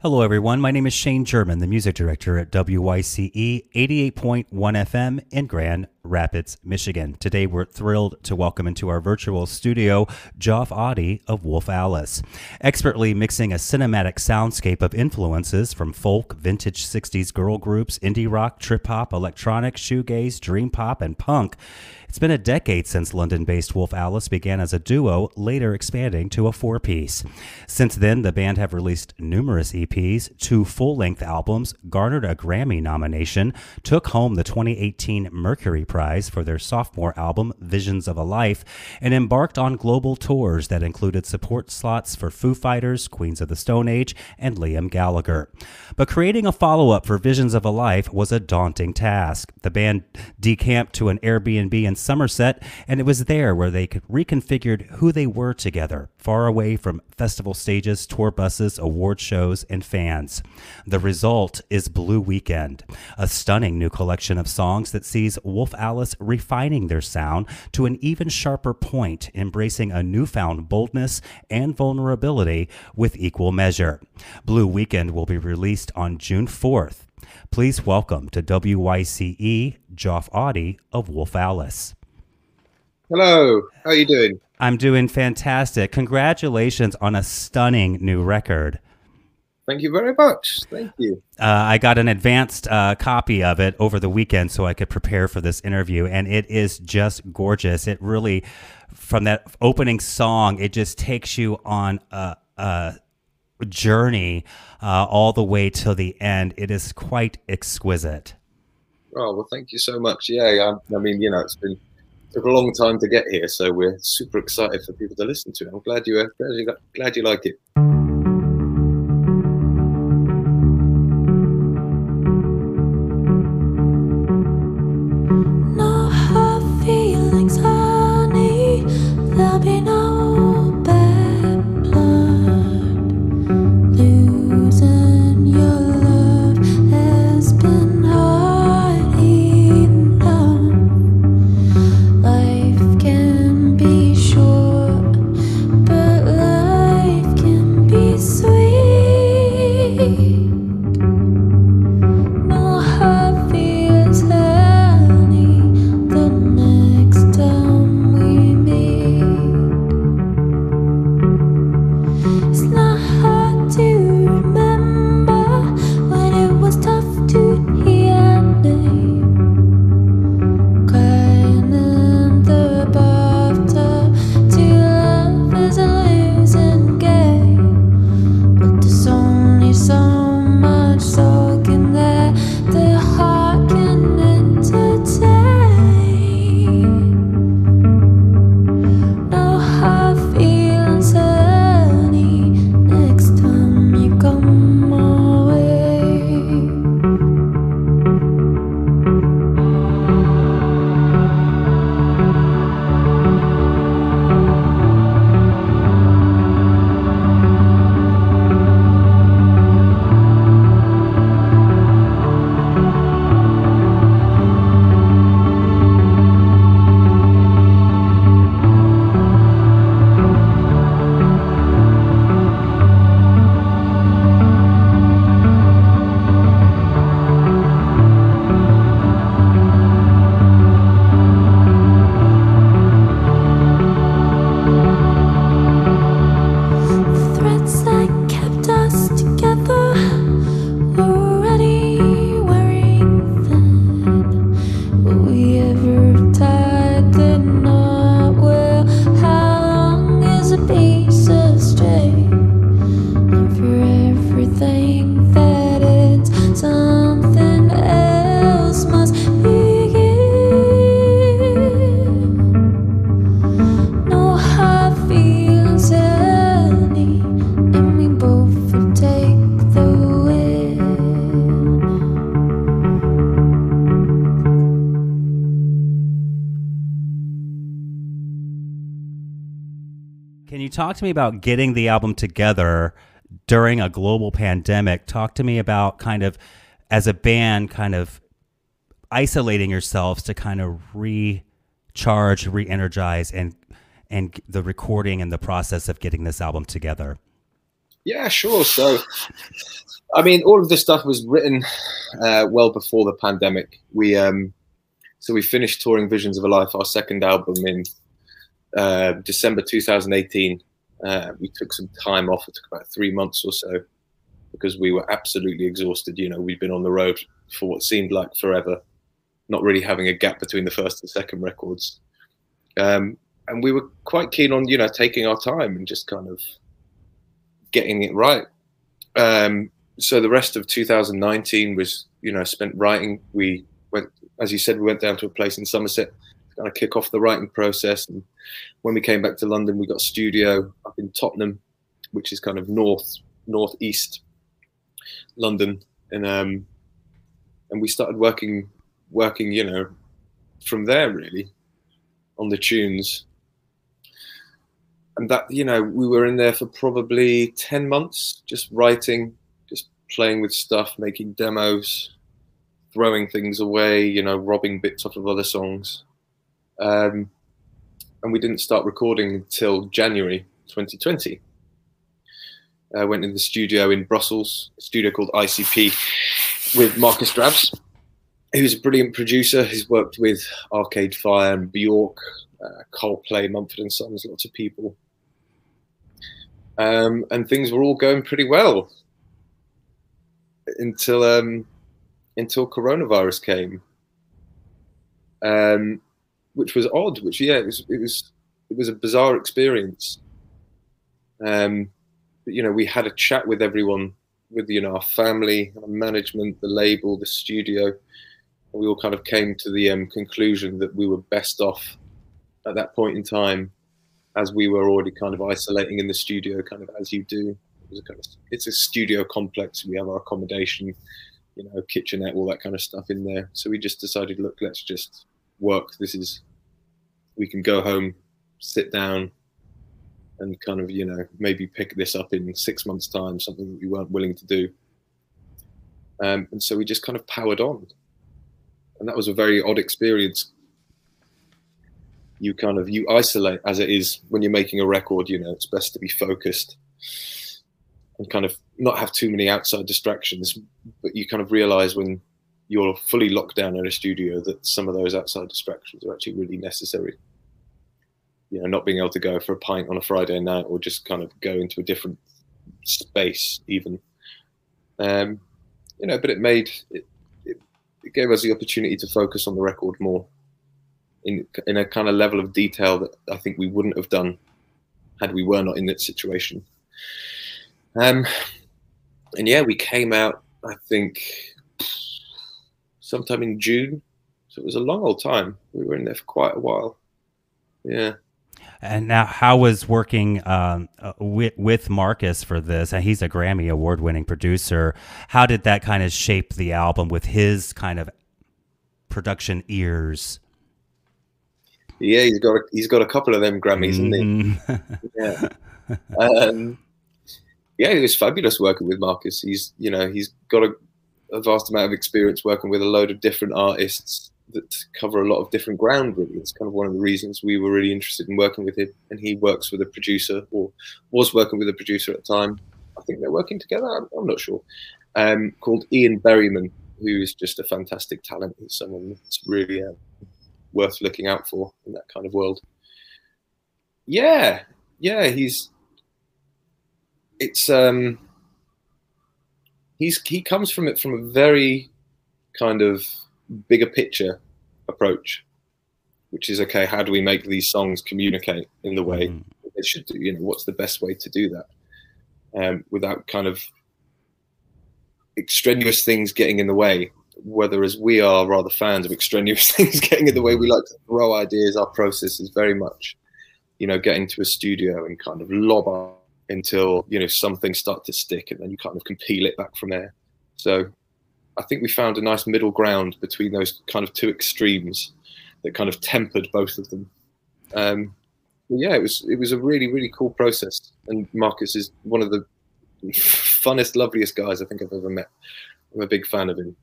[0.00, 0.60] Hello, everyone.
[0.60, 6.56] My name is Shane German, the music director at WYCE 88.1 FM in Grand Rapids,
[6.64, 7.16] Michigan.
[7.20, 10.06] Today, we're thrilled to welcome into our virtual studio
[10.38, 12.22] Joff Oddie of Wolf Alice.
[12.60, 18.58] Expertly mixing a cinematic soundscape of influences from folk, vintage 60s girl groups, indie rock,
[18.58, 21.56] trip hop, electronic, shoegaze, dream pop, and punk.
[22.08, 26.30] It's been a decade since London based Wolf Alice began as a duo, later expanding
[26.30, 27.22] to a four piece.
[27.66, 32.80] Since then, the band have released numerous EPs, two full length albums, garnered a Grammy
[32.80, 33.52] nomination,
[33.82, 38.64] took home the 2018 Mercury Prize for their sophomore album, Visions of a Life,
[39.00, 43.56] and embarked on global tours that included support slots for Foo Fighters, Queens of the
[43.56, 45.50] Stone Age, and Liam Gallagher.
[45.96, 49.52] But creating a follow up for Visions of a Life was a daunting task.
[49.62, 50.04] The band
[50.38, 55.26] decamped to an Airbnb in Somerset, and it was there where they reconfigured who they
[55.26, 60.42] were together, far away from festival stages, tour buses, award shows, and fans.
[60.86, 62.84] The result is Blue Weekend,
[63.16, 67.96] a stunning new collection of songs that sees Wolf Alice refining their sound to an
[68.02, 74.00] even sharper point, embracing a newfound boldness and vulnerability with equal measure.
[74.44, 77.06] Blue Weekend will be released on June 4th.
[77.50, 81.94] Please welcome to WYCE Joff Oddie of Wolf Alice.
[83.08, 84.40] Hello, how are you doing?
[84.60, 85.92] I'm doing fantastic.
[85.92, 88.80] Congratulations on a stunning new record.
[89.68, 90.60] Thank you very much.
[90.70, 91.22] Thank you.
[91.38, 94.88] Uh, I got an advanced uh, copy of it over the weekend so I could
[94.88, 97.86] prepare for this interview, and it is just gorgeous.
[97.86, 98.44] It really,
[98.94, 102.94] from that opening song, it just takes you on a, a
[103.68, 104.46] journey
[104.80, 106.54] uh, all the way till the end.
[106.56, 108.36] It is quite exquisite.
[109.14, 110.30] Oh well, thank you so much.
[110.30, 110.44] Yeah,
[110.90, 111.78] I, I mean, you know, it's been
[112.32, 115.52] took a long time to get here, so we're super excited for people to listen
[115.52, 115.66] to.
[115.66, 115.74] It.
[115.74, 118.07] I'm glad you, glad you, glad you like it.
[280.78, 282.94] Talk to me about getting the album together
[283.48, 285.06] during a global pandemic.
[285.06, 286.38] Talk to me about kind of
[286.88, 288.20] as a band, kind of
[289.10, 293.56] isolating yourselves to kind of recharge, re-energize, and
[294.08, 297.18] and the recording and the process of getting this album together.
[298.04, 298.64] Yeah, sure.
[298.64, 298.98] So
[300.14, 301.64] I mean, all of this stuff was written
[302.22, 303.80] uh, well before the pandemic.
[303.92, 304.54] We um,
[305.18, 307.82] so we finished touring Visions of a Life, our second album, in
[308.76, 310.62] uh, December 2018.
[311.04, 312.48] Uh, we took some time off.
[312.48, 313.80] It took about three months or so
[314.52, 316.18] because we were absolutely exhausted.
[316.18, 317.20] You know, we'd been on the road
[317.52, 318.80] for what seemed like forever,
[319.48, 322.00] not really having a gap between the first and second records.
[322.76, 323.16] Um,
[323.48, 326.40] and we were quite keen on, you know, taking our time and just kind of
[327.72, 328.46] getting it right.
[329.16, 333.20] Um, so the rest of 2019 was, you know, spent writing.
[333.32, 334.08] We went,
[334.40, 336.08] as you said, we went down to a place in Somerset
[336.50, 338.08] to kind of kick off the writing process.
[338.08, 338.22] And
[338.82, 341.58] when we came back to London, we got a studio up in Tottenham,
[342.12, 343.16] which is kind of north,
[343.46, 344.22] northeast
[345.36, 346.66] London, and um,
[347.70, 348.68] and we started working,
[349.10, 349.88] working, you know,
[350.64, 351.50] from there really,
[352.38, 353.24] on the tunes.
[355.16, 359.36] And that, you know, we were in there for probably ten months, just writing,
[359.68, 362.10] just playing with stuff, making demos,
[362.92, 366.04] throwing things away, you know, robbing bits off of other songs.
[366.80, 367.30] Um,
[368.22, 371.40] and we didn't start recording until January 2020.
[372.96, 377.78] I went in the studio in Brussels, a studio called ICP, with Markus Dravs,
[378.52, 379.62] who's a brilliant producer.
[379.62, 380.40] He's worked with
[380.72, 382.18] Arcade Fire and Bjork,
[382.64, 384.96] uh, Coldplay, Mumford and Sons, lots of people.
[386.78, 388.90] Um, and things were all going pretty well
[390.78, 391.66] until um,
[392.36, 393.82] until coronavirus came,
[395.42, 396.00] um,
[396.58, 397.20] which was odd.
[397.20, 398.32] Which yeah, it was it was
[398.70, 400.18] it was a bizarre experience.
[401.44, 401.90] Um,
[402.44, 404.12] but, you know, we had a chat with everyone,
[404.50, 407.92] with you know our family, our management, the label, the studio.
[408.72, 411.96] we all kind of came to the um, conclusion that we were best off
[412.66, 413.70] at that point in time,
[414.36, 417.56] as we were already kind of isolating in the studio, kind of as you do
[417.90, 419.86] it's a, kind of, it's a studio complex.
[419.86, 420.94] We have our accommodation,
[421.56, 423.50] you know, kitchenette, all that kind of stuff in there.
[423.52, 425.26] So we just decided, look, let's just
[425.58, 425.96] work.
[425.98, 426.40] This is,
[427.38, 428.14] we can go home,
[428.58, 429.30] sit down,
[430.40, 433.80] and kind of, you know, maybe pick this up in six months' time, something that
[433.80, 434.68] we weren't willing to do.
[436.22, 437.86] Um, and so we just kind of powered on.
[438.98, 440.52] And that was a very odd experience.
[442.40, 445.28] You kind of you isolate as it is when you're making a record.
[445.28, 446.76] You know, it's best to be focused
[448.18, 450.58] and kind of not have too many outside distractions.
[451.02, 452.20] But you kind of realize when
[452.68, 456.34] you're fully locked down in a studio that some of those outside distractions are actually
[456.34, 457.16] really necessary.
[458.50, 460.78] You know, not being able to go for a pint on a Friday night or
[460.78, 462.18] just kind of go into a different
[462.84, 463.98] space, even.
[464.98, 465.40] Um,
[465.98, 467.06] you know, but it made it,
[467.44, 467.60] it,
[468.04, 470.26] it gave us the opportunity to focus on the record more
[471.24, 474.38] in in a kind of level of detail that I think we wouldn't have done
[475.20, 476.64] had we were not in that situation.
[477.96, 478.26] Um,
[479.36, 481.20] and yeah, we came out, I think,
[483.00, 484.00] sometime in June.
[484.48, 485.58] So it was a long old time.
[485.72, 486.96] We were in there for quite a while.
[487.84, 488.14] Yeah.
[488.80, 492.92] And now, how was working um, uh, with, with Markus for this?
[492.92, 494.94] And he's a Grammy award winning producer.
[495.28, 498.08] How did that kind of shape the album with his kind of
[499.08, 500.38] production ears?
[501.98, 504.52] Yeah, he's got a, he's got a couple of them Grammys, mm-hmm.
[504.52, 505.20] hasn't he?
[505.20, 505.48] yeah.
[506.18, 506.78] Um,
[507.78, 509.40] yeah, it was fabulous working with Markus.
[509.40, 510.72] He's you know he's got a,
[511.32, 515.28] a, vast amount of experience working with a load of different artists that cover a
[515.28, 516.16] lot of different ground.
[516.16, 518.78] Really, it's kind of one of the reasons we were really interested in working with
[518.78, 518.92] him.
[519.10, 520.70] And he works with a producer, or
[521.10, 522.58] was working with a producer at the time.
[522.96, 523.86] I think they're working together.
[523.86, 524.60] I'm, I'm not sure.
[525.14, 528.56] Um, called Ian Berryman, who is just a fantastic talent.
[528.58, 529.92] He's someone that's really uh,
[530.72, 532.60] worth looking out for in that kind of world.
[534.06, 534.62] Yeah,
[534.98, 535.70] yeah, he's
[537.38, 538.18] it's um
[539.98, 541.90] he's he comes from it from a very
[542.58, 543.06] kind of
[543.68, 544.40] bigger picture
[544.88, 545.44] approach,
[546.30, 546.86] which is okay.
[546.86, 549.42] How do we make these songs communicate in the way mm.
[549.76, 550.18] they should do?
[550.18, 551.66] You know, what's the best way to do that
[552.54, 553.62] um, without kind of
[555.36, 557.10] extraneous things getting in the way?
[557.36, 560.84] Whether as we are rather fans of extraneous things getting in the way, we like
[560.86, 561.76] to throw ideas.
[561.76, 563.16] Our process is very much,
[563.78, 566.14] you know, getting to a studio and kind of lob
[566.50, 569.46] until you know some things start to stick, and then you kind of can peel
[569.46, 570.14] it back from there.
[570.56, 570.90] So
[571.58, 575.12] I think we found a nice middle ground between those kind of two extremes
[575.64, 577.10] that kind of tempered both of them.
[577.74, 578.14] Um,
[578.68, 582.30] yeah, it was it was a really really cool process, and Markus is one of
[582.30, 582.44] the
[583.06, 585.28] funnest, loveliest guys I think I've ever met.
[585.94, 586.76] I'm a big fan of him.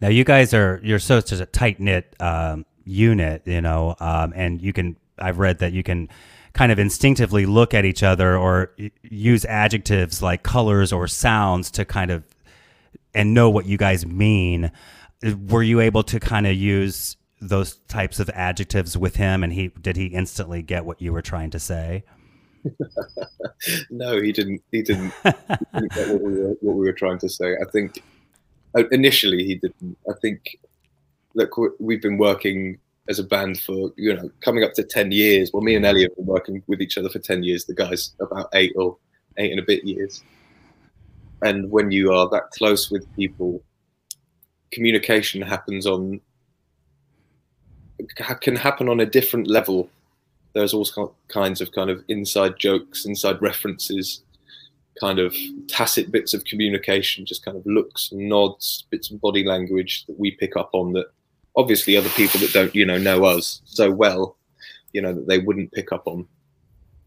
[0.00, 4.60] Now you guys are you're such a tight knit um, unit, you know, um, and
[4.60, 4.96] you can.
[5.16, 6.08] I've read that you can
[6.54, 11.84] kind of instinctively look at each other or use adjectives like colors or sounds to
[11.84, 12.24] kind of
[13.14, 14.70] and know what you guys mean.
[15.48, 19.68] Were you able to kind of use those types of adjectives with him, and he
[19.68, 22.04] did he instantly get what you were trying to say?
[23.90, 24.62] no, he didn't.
[24.72, 25.30] He didn't, he
[25.72, 27.54] didn't get what we, were, what we were trying to say.
[27.54, 28.02] I think
[28.76, 29.96] uh, initially he didn't.
[30.08, 30.58] I think
[31.34, 32.78] look, we've been working
[33.08, 36.02] as a band for you know coming up to 10 years well me and ellie
[36.02, 38.96] have been working with each other for 10 years the guys about eight or
[39.36, 40.22] eight and a bit years
[41.44, 43.62] and when you are that close with people
[44.72, 46.20] communication happens on
[48.40, 49.88] can happen on a different level.
[50.52, 54.22] There's all kinds of kind of inside jokes inside references
[55.00, 55.34] kind of
[55.68, 60.18] tacit bits of communication just kind of looks and nods bits of body language that
[60.18, 61.06] we pick up on that
[61.56, 64.36] obviously other people that don't you know know us so well
[64.92, 66.26] you know that they wouldn't pick up on.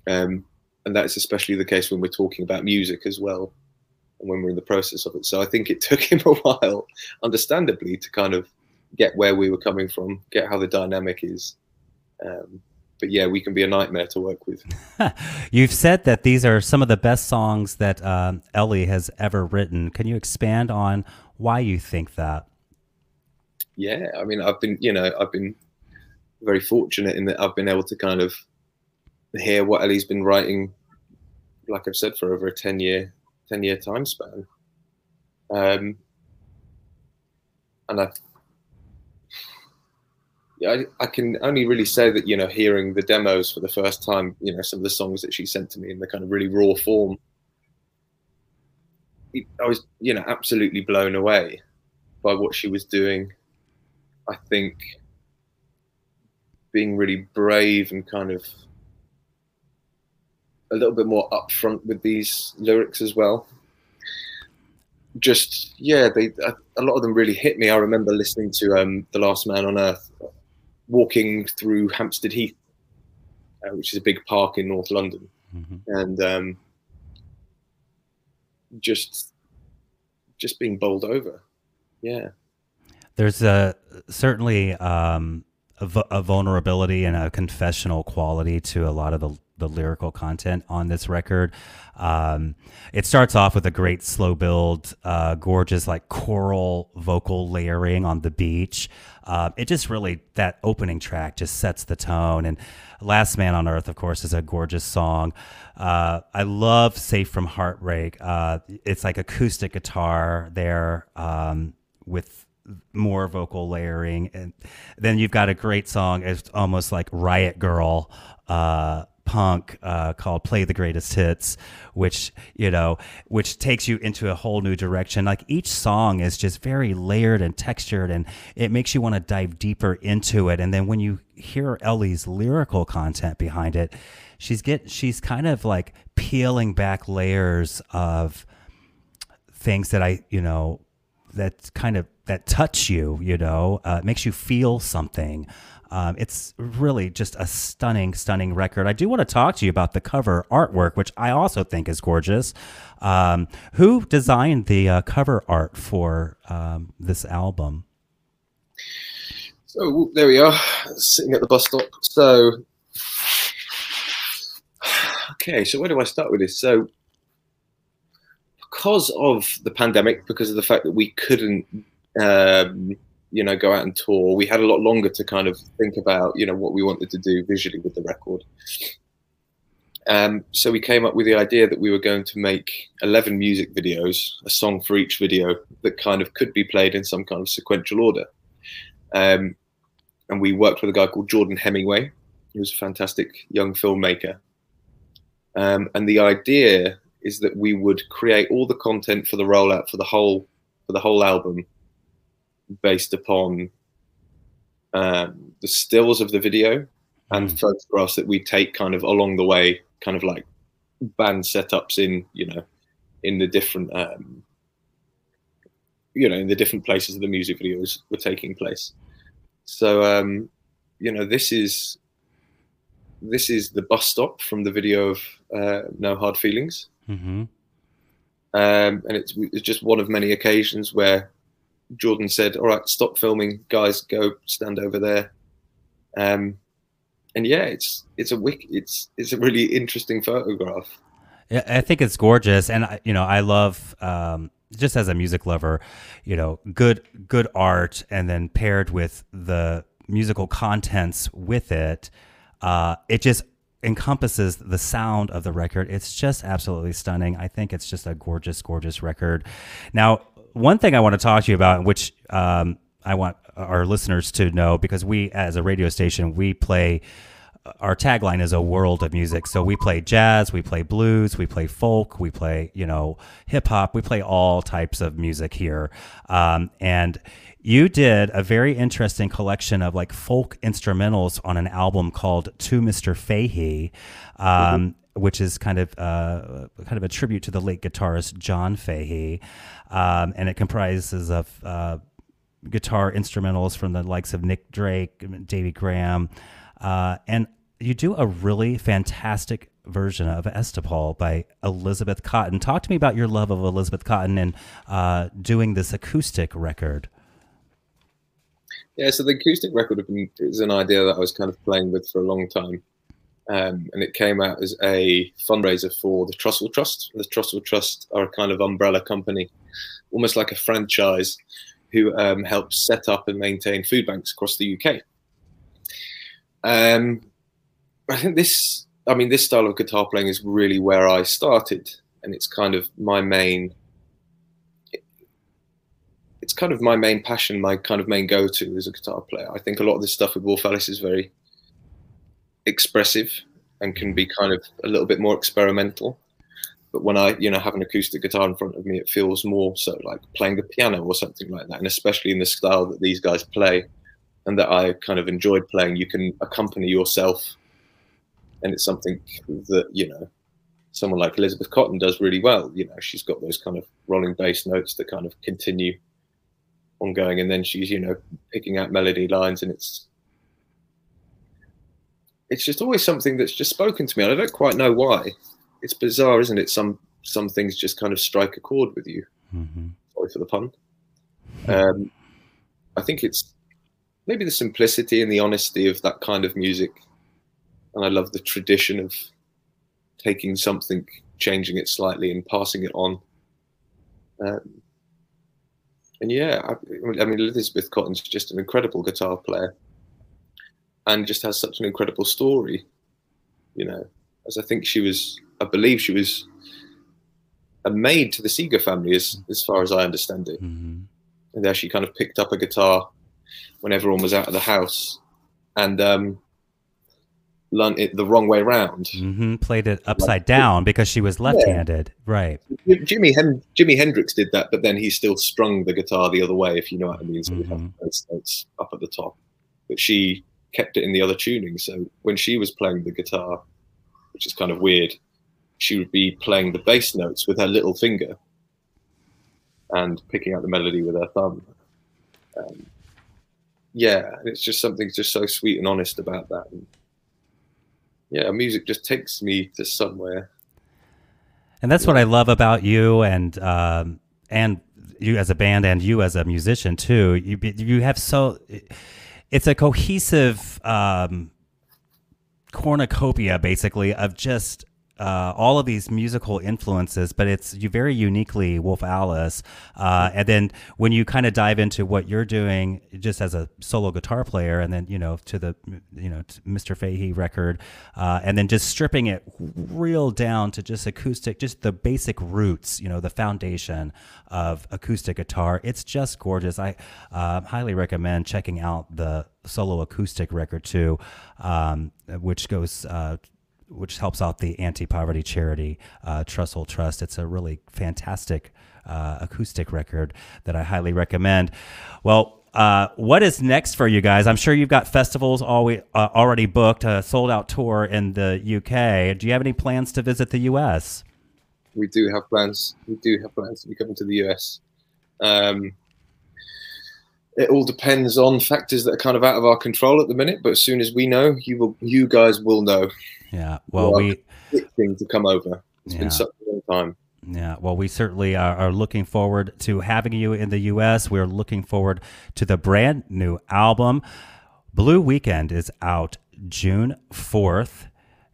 [0.08, 0.46] Um,
[0.86, 3.52] and that's especially the case when we're talking about music as well
[4.20, 6.88] when we're in the process of it so i think it took him a while
[7.24, 8.48] understandably to kind of
[8.96, 11.56] get where we were coming from get how the dynamic is
[12.26, 12.62] um,
[13.00, 14.64] but yeah, we can be a nightmare to work with.
[15.52, 19.46] You've said that these are some of the best songs that uh, Ellie has ever
[19.46, 19.92] written.
[19.92, 21.06] Can you expand on
[21.36, 22.48] why you think that?
[23.78, 25.56] yeah, I mean, I've been, you know, I've been
[26.42, 28.34] very fortunate in that I've been able to kind of
[29.38, 30.74] hear what Ellie's been writing,
[31.68, 33.14] like I've said, for over a 10 year,
[33.50, 34.46] 10 year time span.
[35.50, 35.98] Um,
[37.90, 38.10] and I,
[40.60, 43.70] yeah, I, I, can only really say that, you know, hearing the demos for the
[43.70, 46.08] first time, you know, some of the songs that she sent to me in the
[46.08, 47.18] kind of really raw form,
[49.34, 51.62] I was, you know, absolutely blown away
[52.24, 53.32] by what she was doing
[54.30, 54.78] I think
[56.74, 58.46] being really brave and kind of
[60.72, 63.48] a little bit more upfront with these lyrics as well.
[65.20, 66.32] Just yeah, they
[66.78, 67.70] a lot of them really hit me.
[67.70, 70.12] I remember listening to um, "The Last Man on Earth,"
[70.88, 72.56] walking through Hampstead Heath,
[73.66, 75.78] uh, which is a big park in North London, mm-hmm.
[75.88, 76.58] and um,
[78.80, 79.34] just
[80.38, 81.42] just being bowled over.
[82.02, 82.30] Yeah.
[83.16, 83.76] There's a
[84.10, 85.44] certainly um,
[85.80, 90.64] a, a, vulnerability and a confessional quality to a lot of the, the lyrical content
[90.70, 91.54] on this record.
[91.96, 92.56] Um,
[92.94, 98.22] it starts off with a great slow build, uh, gorgeous like choral vocal layering on
[98.22, 98.90] the beach.
[99.24, 102.46] Uh, it just really that opening track just sets the tone.
[102.46, 102.58] And
[103.02, 105.34] "Last Man on Earth," of course, is a gorgeous song.
[105.76, 111.74] Uh, I love "Safe from Heartbreak." Uh, it's like acoustic guitar there um,
[112.06, 112.46] with
[112.94, 114.54] more vocal layering and
[114.98, 118.12] then you've got a great song it's almost like riot girl
[118.48, 121.58] uh, punk uh, called play the greatest hits
[121.94, 126.38] which you know which takes you into a whole new direction like each song is
[126.38, 130.62] just very layered and textured and it makes you want to dive deeper into it
[130.62, 133.94] and then when you hear ellie's lyrical content behind it
[134.38, 138.46] she's get she's kind of like peeling back layers of
[139.52, 140.80] things that i you know
[141.34, 145.48] that kind of that touch you, you know, uh, makes you feel something.
[145.92, 148.88] Um, it's really just a stunning, stunning record.
[148.88, 151.88] I do want to talk to you about the cover artwork, which I also think
[151.88, 152.54] is gorgeous.
[153.02, 157.86] Um, who designed the uh, cover art for um, this album?
[159.66, 160.58] So there we are,
[160.96, 161.82] sitting at the bus stop.
[162.02, 162.64] So,
[165.34, 166.60] okay, so where do I start with this?
[166.60, 166.88] So,
[168.60, 171.66] because of the pandemic, because of the fact that we couldn't
[172.20, 172.96] um,
[173.32, 174.36] you know, go out and tour.
[174.36, 177.10] We had a lot longer to kind of think about, you know, what we wanted
[177.12, 178.44] to do visually with the record.
[180.08, 183.38] Um, so we came up with the idea that we were going to make 11
[183.38, 187.26] music videos, a song for each video that kind of could be played in some
[187.26, 188.26] kind of sequential order.
[189.14, 189.56] Um,
[190.30, 192.12] and we worked with a guy called Jordan Hemingway,
[192.54, 194.38] who was a fantastic young filmmaker.
[195.56, 199.90] Um, and the idea is that we would create all the content for the rollout
[199.90, 200.48] for the whole
[200.86, 201.66] for the whole album
[202.82, 203.70] based upon
[204.94, 206.88] um, the stills of the video
[207.32, 207.60] and mm.
[207.60, 210.46] photographs that we take kind of along the way, kind of like
[211.18, 212.64] band setups in, you know,
[213.24, 214.44] in the different, um,
[216.14, 218.94] you know, in the different places of the music videos were taking place.
[219.66, 220.50] So, um,
[221.00, 221.98] you know, this is
[223.22, 225.20] this is the bus stop from the video of
[225.56, 226.88] uh, No Hard Feelings.
[227.10, 227.44] Mm-hmm.
[228.54, 231.32] Um, and it's, it's, just one of many occasions where
[231.96, 234.02] Jordan said, "All right, stop filming, guys.
[234.02, 235.32] Go stand over there."
[236.18, 236.58] Um,
[237.36, 238.66] and yeah, it's it's a wick.
[238.70, 241.00] It's it's a really interesting photograph.
[241.50, 245.46] Yeah, I think it's gorgeous, and you know, I love um, just as a music
[245.46, 245.80] lover,
[246.26, 252.10] you know, good good art, and then paired with the musical contents with it,
[252.62, 253.44] uh, it just
[253.84, 255.90] encompasses the sound of the record.
[255.90, 257.38] It's just absolutely stunning.
[257.38, 259.46] I think it's just a gorgeous, gorgeous record.
[259.94, 260.22] Now,
[260.58, 264.32] one thing I want to talk to you about, which um, I want our listeners
[264.34, 267.02] to know, because we, as a radio station, we play.
[267.82, 269.46] Our tagline is a world of music.
[269.46, 273.68] So we play jazz, we play blues, we play folk, we play, you know, hip
[273.68, 273.94] hop.
[273.94, 275.92] We play all types of music here.
[276.30, 277.20] Um, and
[277.60, 282.82] you did a very interesting collection of like folk instrumentals on an album called To
[282.82, 283.18] Mr.
[283.18, 283.92] Fahey.
[284.38, 288.38] Um, mm-hmm which is kind of uh, kind of a tribute to the late guitarist
[288.38, 289.42] John Fahey,
[289.90, 291.98] um, and it comprises of uh,
[292.70, 296.30] guitar instrumentals from the likes of Nick Drake, Davy Graham,
[296.82, 297.48] uh, and
[297.80, 302.60] you do a really fantastic version of Estopol by Elizabeth Cotten.
[302.60, 304.56] Talk to me about your love of Elizabeth Cotten and
[304.88, 307.10] uh, doing this acoustic record.
[308.98, 310.04] Yeah, so the acoustic record
[310.40, 312.82] is an idea that I was kind of playing with for a long time.
[313.50, 317.12] Um, and it came out as a fundraiser for the Trussell Trust.
[317.16, 319.50] The Trussell Trust are a kind of umbrella company,
[320.12, 321.38] almost like a franchise,
[321.92, 325.02] who um, helps set up and maintain food banks across the UK.
[326.64, 327.22] Um,
[328.10, 331.90] I think this, I mean, this style of guitar playing is really where I started,
[332.24, 333.74] and it's kind of my main.
[336.42, 339.50] It's kind of my main passion, my kind of main go-to as a guitar player.
[339.54, 341.32] I think a lot of this stuff with Wolf Alice is very
[342.68, 343.32] expressive
[343.82, 344.32] and can be mm.
[344.38, 346.20] kind of a little bit more experimental.
[346.92, 349.44] But when I, you know, have an acoustic guitar in front of me, it feels
[349.44, 351.78] more so like playing the piano or something like that.
[351.78, 353.86] And especially in the style that these guys play
[354.46, 357.44] and that I kind of enjoyed playing, you can accompany yourself.
[358.64, 360.30] And it's something that, you know,
[360.94, 362.72] someone like Elizabeth Cotten does really well.
[362.74, 366.00] You know, she's got those kind of rolling bass notes that kind of continue
[367.00, 367.40] ongoing.
[367.40, 368.16] And then she's, you know,
[368.52, 370.08] picking out melody lines and it's
[372.50, 374.24] it's just always something that's just spoken to me.
[374.24, 375.32] And I don't quite know why.
[375.82, 376.70] It's bizarre, isn't it?
[376.70, 379.26] Some some things just kind of strike a chord with you.
[379.54, 379.88] Mm-hmm.
[380.14, 380.72] Sorry for the pun.
[381.68, 382.12] Um,
[382.96, 383.54] I think it's
[384.28, 386.92] maybe the simplicity and the honesty of that kind of music,
[387.96, 389.14] and I love the tradition of
[390.18, 391.06] taking something,
[391.38, 393.20] changing it slightly, and passing it on.
[394.40, 394.82] Um,
[396.22, 396.74] and yeah, I,
[397.22, 399.76] I mean, Elizabeth Cotten's just an incredible guitar player
[401.08, 402.86] and just has such an incredible story.
[403.76, 404.06] You know,
[404.46, 406.48] as I think she was, I believe she was
[407.86, 410.62] a maid to the Seeger family, as as far as I understand it.
[410.62, 411.00] Mm-hmm.
[411.54, 413.10] And there she kind of picked up a guitar
[413.82, 415.20] when everyone was out of the house,
[415.76, 416.40] and um,
[417.72, 419.06] learned it the wrong way around.
[419.06, 419.56] Mm-hmm.
[419.56, 422.24] Played it upside like, down because she was left-handed, yeah.
[422.26, 422.62] right?
[423.04, 426.54] Jimmy Hen- Jimi Hendrix did that, but then he still strung the guitar the other
[426.54, 427.44] way, if you know what I mean.
[427.44, 427.62] So mm-hmm.
[427.62, 428.04] we have mm-hmm.
[428.04, 429.38] those notes up at the top,
[429.88, 430.44] but she
[430.74, 431.78] kept it in the other tuning.
[431.78, 433.62] So when she was playing the guitar,
[434.34, 435.14] which is kind of weird,
[435.78, 438.38] she would be playing the bass notes with her little finger
[439.92, 441.66] and picking out the melody with her thumb.
[442.58, 442.86] Um,
[443.94, 446.66] yeah, it's just something just so sweet and honest about that.
[446.72, 446.86] And
[448.30, 450.50] yeah, music just takes me to somewhere.
[451.82, 452.12] And that's yeah.
[452.12, 454.82] what I love about you and um, and
[455.20, 457.36] you as a band and you as a musician too.
[457.36, 458.60] You you have so
[459.52, 461.52] it's a cohesive um,
[462.72, 464.86] cornucopia, basically, of just
[465.20, 469.64] uh, all of these musical influences, but it's you very uniquely Wolf Alice.
[469.96, 473.70] Uh, and then when you kind of dive into what you're doing just as a
[473.80, 475.76] solo guitar player, and then you know to the
[476.16, 476.96] you know Mr.
[476.96, 477.80] Fahey record,
[478.16, 483.00] uh, and then just stripping it real down to just acoustic, just the basic roots,
[483.00, 484.14] you know, the foundation
[484.48, 485.82] of acoustic guitar.
[485.84, 486.80] It's just gorgeous.
[486.80, 486.96] I
[487.32, 491.20] uh, highly recommend checking out the solo acoustic record too,
[491.60, 493.38] um, which goes uh,
[493.90, 497.22] which helps out the anti-poverty charity uh, Trust.
[497.22, 498.72] It's a really fantastic
[499.06, 500.34] uh, acoustic record
[500.66, 501.72] that I highly recommend.
[502.24, 504.46] Well, uh, what is next for you guys?
[504.46, 508.56] I'm sure you've got festivals always, uh, already booked, a sold out tour in the
[508.56, 509.38] UK.
[509.38, 511.24] Do you have any plans to visit the US?
[511.96, 512.96] We do have plans.
[513.08, 514.82] We do have plans to be coming to the US.
[515.40, 515.94] Um,
[517.56, 520.36] it all depends on factors that are kind of out of our control at the
[520.36, 520.60] minute.
[520.62, 523.10] But as soon as we know, you will, you guys will know.
[523.52, 523.80] Yeah.
[523.92, 525.84] Well, we to come over.
[526.06, 526.20] It's yeah.
[526.20, 527.18] been such a long time.
[527.50, 531.32] Yeah, well, we certainly are, are, looking forward to having you in the U.S.
[531.32, 532.20] We're looking forward
[532.56, 534.22] to the brand new album.
[534.94, 538.08] Blue Weekend is out June 4th.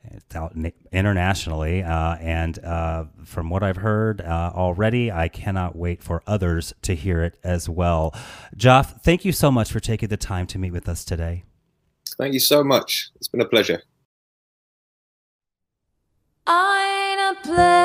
[0.04, 0.56] It's out
[0.92, 6.74] internationally, uh, and uh, from what I've heard uh, already, I cannot wait for others
[6.84, 8.14] to hear it as well.
[8.56, 11.46] Joff, thank you so much for taking the time to meet with us today.
[12.18, 13.10] Thank you so much.
[13.16, 13.82] It's been a pleasure.
[16.46, 17.83] I'm a